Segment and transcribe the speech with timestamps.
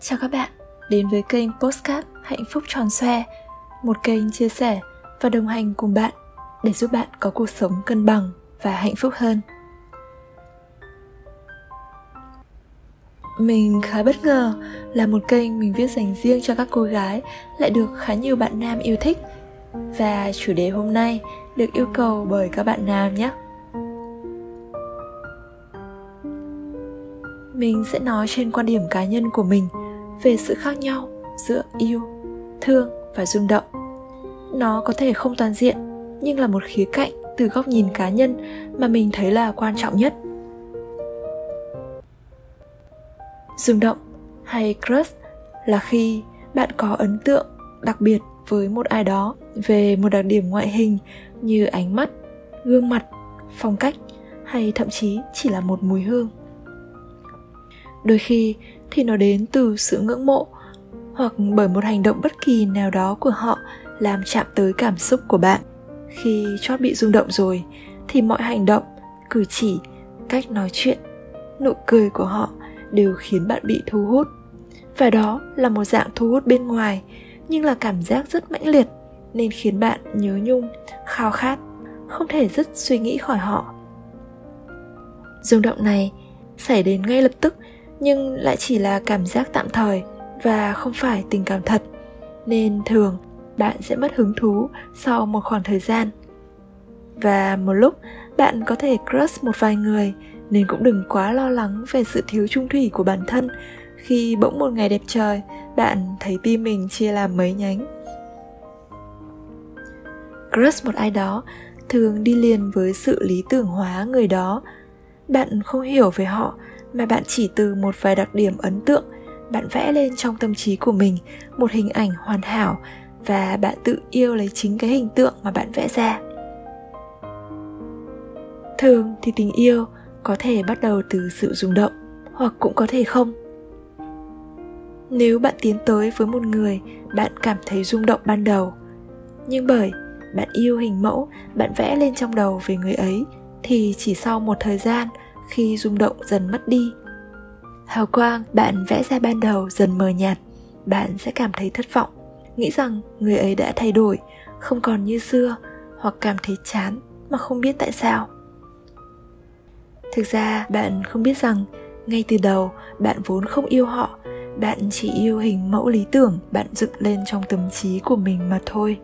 [0.00, 0.50] Chào các bạn,
[0.90, 3.24] đến với kênh Postcard Hạnh phúc tròn xoe
[3.82, 4.80] Một kênh chia sẻ
[5.20, 6.12] và đồng hành cùng bạn
[6.62, 8.30] để giúp bạn có cuộc sống cân bằng
[8.62, 9.40] và hạnh phúc hơn.
[13.38, 14.54] Mình khá bất ngờ
[14.94, 17.22] là một kênh mình viết dành riêng cho các cô gái
[17.58, 19.18] lại được khá nhiều bạn nam yêu thích.
[19.72, 21.20] Và chủ đề hôm nay
[21.56, 23.30] được yêu cầu bởi các bạn nam nhé.
[27.54, 29.68] Mình sẽ nói trên quan điểm cá nhân của mình
[30.22, 32.00] về sự khác nhau giữa yêu,
[32.60, 33.64] thương và rung động.
[34.54, 35.76] Nó có thể không toàn diện,
[36.20, 38.36] nhưng là một khía cạnh từ góc nhìn cá nhân
[38.78, 40.14] mà mình thấy là quan trọng nhất.
[43.56, 43.98] Rung động
[44.44, 45.16] hay crush
[45.66, 46.22] là khi
[46.54, 47.46] bạn có ấn tượng
[47.82, 50.98] đặc biệt với một ai đó về một đặc điểm ngoại hình
[51.42, 52.10] như ánh mắt,
[52.64, 53.04] gương mặt,
[53.56, 53.94] phong cách
[54.44, 56.28] hay thậm chí chỉ là một mùi hương.
[58.04, 58.54] Đôi khi
[58.90, 60.46] thì nó đến từ sự ngưỡng mộ,
[61.14, 63.58] hoặc bởi một hành động bất kỳ nào đó của họ
[63.98, 65.60] làm chạm tới cảm xúc của bạn.
[66.08, 67.64] Khi chót bị rung động rồi,
[68.08, 68.82] thì mọi hành động,
[69.30, 69.78] cử chỉ,
[70.28, 70.98] cách nói chuyện,
[71.60, 72.50] nụ cười của họ
[72.90, 74.26] đều khiến bạn bị thu hút.
[74.98, 77.02] Và đó là một dạng thu hút bên ngoài,
[77.48, 78.86] nhưng là cảm giác rất mãnh liệt,
[79.34, 80.68] nên khiến bạn nhớ nhung,
[81.06, 81.58] khao khát,
[82.08, 83.74] không thể dứt suy nghĩ khỏi họ.
[85.42, 86.12] Rung động này
[86.56, 87.54] xảy đến ngay lập tức
[88.00, 90.02] nhưng lại chỉ là cảm giác tạm thời
[90.42, 91.82] và không phải tình cảm thật.
[92.46, 93.18] Nên thường,
[93.56, 96.10] bạn sẽ mất hứng thú sau một khoảng thời gian.
[97.14, 97.94] Và một lúc,
[98.36, 100.14] bạn có thể crush một vài người,
[100.50, 103.48] nên cũng đừng quá lo lắng về sự thiếu trung thủy của bản thân.
[103.96, 105.42] Khi bỗng một ngày đẹp trời,
[105.76, 107.86] bạn thấy tim mình chia làm mấy nhánh.
[110.52, 111.42] Crush một ai đó
[111.88, 114.62] thường đi liền với sự lý tưởng hóa người đó.
[115.28, 116.54] Bạn không hiểu về họ
[116.92, 119.04] mà bạn chỉ từ một vài đặc điểm ấn tượng
[119.50, 121.16] bạn vẽ lên trong tâm trí của mình,
[121.56, 122.80] một hình ảnh hoàn hảo
[123.26, 126.20] và bạn tự yêu lấy chính cái hình tượng mà bạn vẽ ra.
[128.78, 129.84] Thường thì tình yêu
[130.22, 131.92] có thể bắt đầu từ sự rung động
[132.32, 133.32] hoặc cũng có thể không.
[135.10, 136.80] Nếu bạn tiến tới với một người
[137.14, 138.72] bạn cảm thấy rung động ban đầu,
[139.46, 139.90] nhưng bởi
[140.36, 143.24] bạn yêu hình mẫu bạn vẽ lên trong đầu về người ấy,
[143.62, 145.08] thì chỉ sau một thời gian
[145.48, 146.92] khi rung động dần mất đi.
[147.86, 150.38] Hào quang, bạn vẽ ra ban đầu dần mờ nhạt,
[150.86, 152.10] bạn sẽ cảm thấy thất vọng,
[152.56, 154.18] nghĩ rằng người ấy đã thay đổi,
[154.60, 155.56] không còn như xưa,
[155.98, 157.00] hoặc cảm thấy chán
[157.30, 158.28] mà không biết tại sao.
[160.12, 161.64] Thực ra, bạn không biết rằng,
[162.06, 164.18] ngay từ đầu, bạn vốn không yêu họ,
[164.60, 168.50] bạn chỉ yêu hình mẫu lý tưởng bạn dựng lên trong tâm trí của mình
[168.50, 168.98] mà thôi.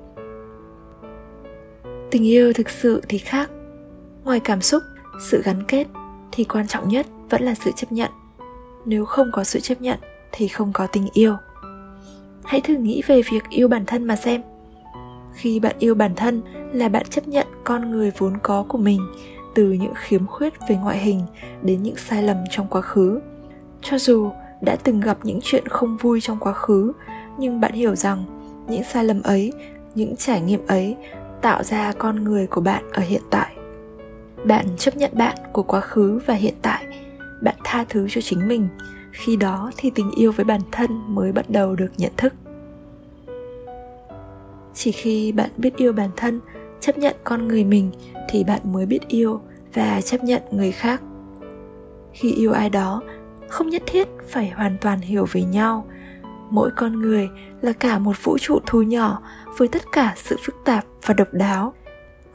[2.10, 3.50] Tình yêu thực sự thì khác.
[4.25, 4.83] Ngoài cảm xúc,
[5.21, 5.87] sự gắn kết
[6.34, 8.11] thì quan trọng nhất vẫn là sự chấp nhận.
[8.84, 9.99] Nếu không có sự chấp nhận
[10.33, 11.37] thì không có tình yêu.
[12.45, 14.43] Hãy thử nghĩ về việc yêu bản thân mà xem.
[15.34, 19.00] Khi bạn yêu bản thân là bạn chấp nhận con người vốn có của mình,
[19.55, 21.21] từ những khiếm khuyết về ngoại hình
[21.62, 23.21] đến những sai lầm trong quá khứ.
[23.83, 24.31] Cho dù
[24.61, 26.93] đã từng gặp những chuyện không vui trong quá khứ,
[27.39, 28.25] nhưng bạn hiểu rằng
[28.69, 29.53] những sai lầm ấy,
[29.95, 30.97] những trải nghiệm ấy
[31.43, 33.56] tạo ra con người của bạn ở hiện tại
[34.44, 36.87] bạn chấp nhận bạn của quá khứ và hiện tại.
[37.43, 38.69] Bạn tha thứ cho chính mình.
[39.12, 42.34] Khi đó thì tình yêu với bản thân mới bắt đầu được nhận thức.
[44.75, 46.41] Chỉ khi bạn biết yêu bản thân,
[46.81, 47.91] chấp nhận con người mình
[48.28, 49.41] thì bạn mới biết yêu
[49.75, 51.03] và chấp nhận người khác.
[52.12, 53.03] Khi yêu ai đó,
[53.49, 55.87] không nhất thiết phải hoàn toàn hiểu về nhau.
[56.50, 57.28] Mỗi con người
[57.60, 59.22] là cả một vũ trụ thu nhỏ
[59.56, 61.75] với tất cả sự phức tạp và độc đáo.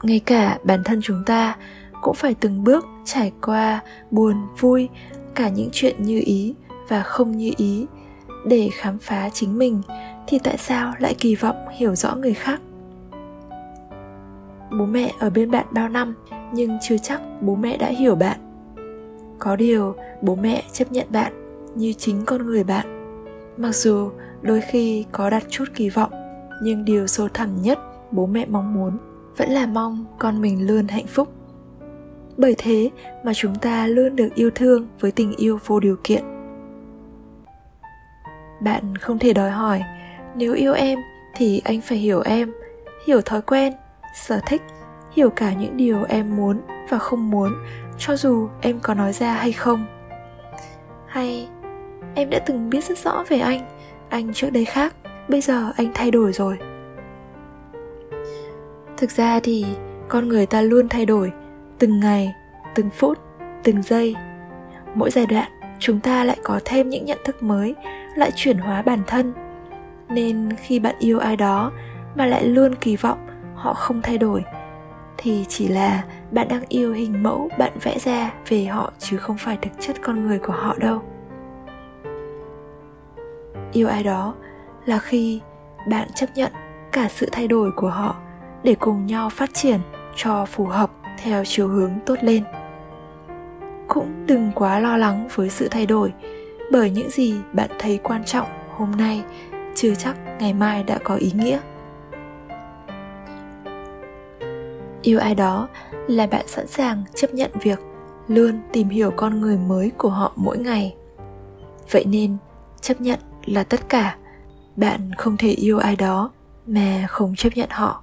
[0.02, 1.56] Ngay cả bản thân chúng ta
[2.02, 3.80] cũng phải từng bước trải qua
[4.10, 4.88] buồn, vui,
[5.34, 6.54] cả những chuyện như ý
[6.88, 7.86] và không như ý
[8.46, 9.82] để khám phá chính mình,
[10.26, 12.60] thì tại sao lại kỳ vọng hiểu rõ người khác?
[14.78, 16.14] Bố mẹ ở bên bạn bao năm,
[16.52, 18.38] nhưng chưa chắc bố mẹ đã hiểu bạn.
[19.38, 21.32] Có điều, bố mẹ chấp nhận bạn
[21.74, 22.86] như chính con người bạn.
[23.56, 24.10] Mặc dù
[24.42, 26.10] đôi khi có đặt chút kỳ vọng,
[26.62, 27.78] nhưng điều sâu thẳm nhất
[28.10, 28.98] bố mẹ mong muốn
[29.36, 31.28] vẫn là mong con mình luôn hạnh phúc
[32.40, 32.90] bởi thế
[33.24, 36.22] mà chúng ta luôn được yêu thương với tình yêu vô điều kiện.
[38.60, 39.82] Bạn không thể đòi hỏi,
[40.36, 40.98] nếu yêu em
[41.36, 42.52] thì anh phải hiểu em,
[43.06, 43.72] hiểu thói quen,
[44.14, 44.62] sở thích,
[45.12, 47.52] hiểu cả những điều em muốn và không muốn,
[47.98, 49.86] cho dù em có nói ra hay không.
[51.06, 51.48] Hay,
[52.14, 53.60] em đã từng biết rất rõ về anh
[54.08, 54.94] anh trước đây khác,
[55.28, 56.58] bây giờ anh thay đổi rồi.
[58.96, 59.66] Thực ra thì
[60.08, 61.32] con người ta luôn thay đổi
[61.80, 62.34] từng ngày,
[62.74, 63.18] từng phút,
[63.62, 64.16] từng giây.
[64.94, 67.74] Mỗi giai đoạn, chúng ta lại có thêm những nhận thức mới,
[68.16, 69.32] lại chuyển hóa bản thân.
[70.08, 71.72] Nên khi bạn yêu ai đó
[72.14, 74.44] mà lại luôn kỳ vọng họ không thay đổi,
[75.16, 79.36] thì chỉ là bạn đang yêu hình mẫu bạn vẽ ra về họ chứ không
[79.38, 81.02] phải thực chất con người của họ đâu.
[83.72, 84.34] Yêu ai đó
[84.84, 85.40] là khi
[85.88, 86.52] bạn chấp nhận
[86.92, 88.16] cả sự thay đổi của họ
[88.62, 89.80] để cùng nhau phát triển
[90.16, 90.90] cho phù hợp
[91.22, 92.44] theo chiều hướng tốt lên.
[93.88, 96.12] Cũng đừng quá lo lắng với sự thay đổi,
[96.72, 98.46] bởi những gì bạn thấy quan trọng
[98.76, 99.22] hôm nay
[99.74, 101.58] chưa chắc ngày mai đã có ý nghĩa.
[105.02, 105.68] Yêu ai đó
[106.08, 107.78] là bạn sẵn sàng chấp nhận việc
[108.28, 110.94] luôn tìm hiểu con người mới của họ mỗi ngày.
[111.90, 112.36] Vậy nên,
[112.80, 114.16] chấp nhận là tất cả.
[114.76, 116.30] Bạn không thể yêu ai đó
[116.66, 118.02] mà không chấp nhận họ.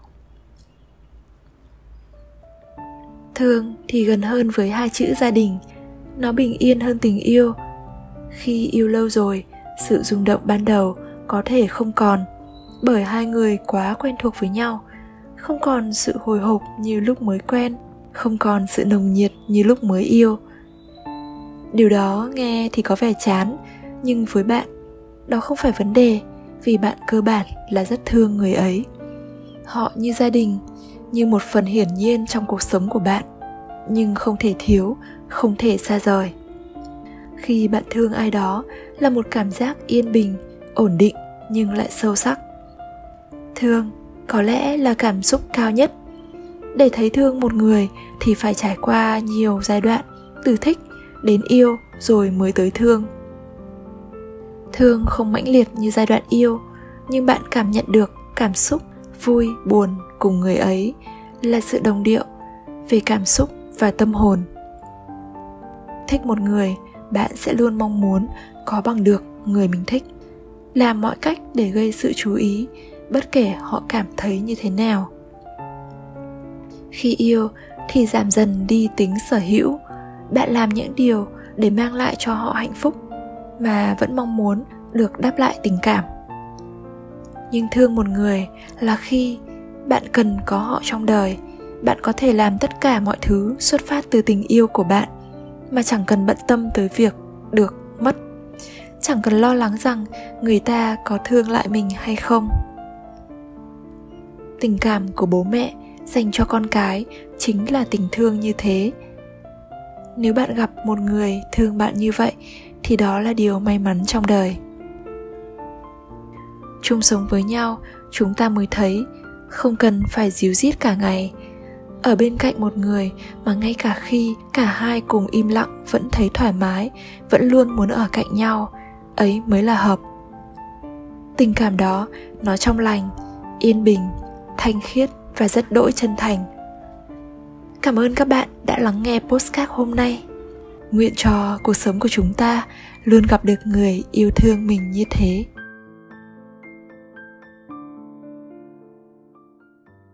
[3.37, 5.57] Thương thì gần hơn với hai chữ gia đình.
[6.17, 7.53] Nó bình yên hơn tình yêu.
[8.31, 9.43] Khi yêu lâu rồi,
[9.89, 10.95] sự rung động ban đầu
[11.27, 12.19] có thể không còn,
[12.81, 14.81] bởi hai người quá quen thuộc với nhau.
[15.35, 17.75] Không còn sự hồi hộp như lúc mới quen,
[18.11, 20.37] không còn sự nồng nhiệt như lúc mới yêu.
[21.73, 23.57] Điều đó nghe thì có vẻ chán,
[24.03, 24.67] nhưng với bạn,
[25.27, 26.19] đó không phải vấn đề,
[26.63, 28.85] vì bạn cơ bản là rất thương người ấy.
[29.65, 30.57] Họ như gia đình
[31.12, 33.24] như một phần hiển nhiên trong cuộc sống của bạn,
[33.89, 36.31] nhưng không thể thiếu, không thể xa rời.
[37.38, 38.63] Khi bạn thương ai đó
[39.00, 40.36] là một cảm giác yên bình,
[40.74, 41.15] ổn định
[41.51, 42.39] nhưng lại sâu sắc.
[43.56, 43.89] Thương
[44.27, 45.92] có lẽ là cảm xúc cao nhất.
[46.75, 47.89] Để thấy thương một người
[48.19, 50.01] thì phải trải qua nhiều giai đoạn,
[50.44, 50.80] từ thích
[51.24, 53.04] đến yêu rồi mới tới thương.
[54.74, 56.59] Thương không mãnh liệt như giai đoạn yêu,
[57.09, 58.81] nhưng bạn cảm nhận được cảm xúc
[59.24, 60.93] vui, buồn cùng người ấy
[61.41, 62.23] là sự đồng điệu
[62.89, 63.49] về cảm xúc
[63.79, 64.39] và tâm hồn.
[66.07, 66.75] Thích một người,
[67.11, 68.27] bạn sẽ luôn mong muốn
[68.65, 70.03] có bằng được người mình thích.
[70.73, 72.67] Làm mọi cách để gây sự chú ý,
[73.09, 75.09] bất kể họ cảm thấy như thế nào.
[76.91, 77.49] Khi yêu
[77.89, 79.79] thì giảm dần đi tính sở hữu.
[80.31, 82.95] Bạn làm những điều để mang lại cho họ hạnh phúc
[83.59, 86.03] mà vẫn mong muốn được đáp lại tình cảm.
[87.51, 88.47] Nhưng thương một người
[88.79, 89.37] là khi
[89.87, 91.37] bạn cần có họ trong đời.
[91.81, 95.09] Bạn có thể làm tất cả mọi thứ xuất phát từ tình yêu của bạn,
[95.71, 97.15] mà chẳng cần bận tâm tới việc
[97.51, 98.15] được mất.
[99.01, 100.05] Chẳng cần lo lắng rằng
[100.41, 102.49] người ta có thương lại mình hay không.
[104.59, 105.73] Tình cảm của bố mẹ
[106.05, 107.05] dành cho con cái
[107.37, 108.91] chính là tình thương như thế.
[110.17, 112.31] Nếu bạn gặp một người thương bạn như vậy,
[112.83, 114.57] thì đó là điều may mắn trong đời.
[116.81, 117.79] Chung sống với nhau,
[118.11, 119.05] chúng ta mới thấy
[119.47, 121.33] không cần phải díu dít cả ngày.
[122.01, 123.11] Ở bên cạnh một người
[123.45, 126.89] mà ngay cả khi cả hai cùng im lặng vẫn thấy thoải mái,
[127.29, 128.73] vẫn luôn muốn ở cạnh nhau,
[129.15, 129.99] ấy mới là hợp.
[131.38, 132.07] Tình cảm đó,
[132.44, 133.09] nó trong lành,
[133.59, 133.99] yên bình,
[134.57, 136.45] thanh khiết và rất đỗi chân thành.
[137.81, 140.23] Cảm ơn các bạn đã lắng nghe postcard hôm nay.
[140.91, 142.65] Nguyện cho cuộc sống của chúng ta
[143.03, 145.45] luôn gặp được người yêu thương mình như thế.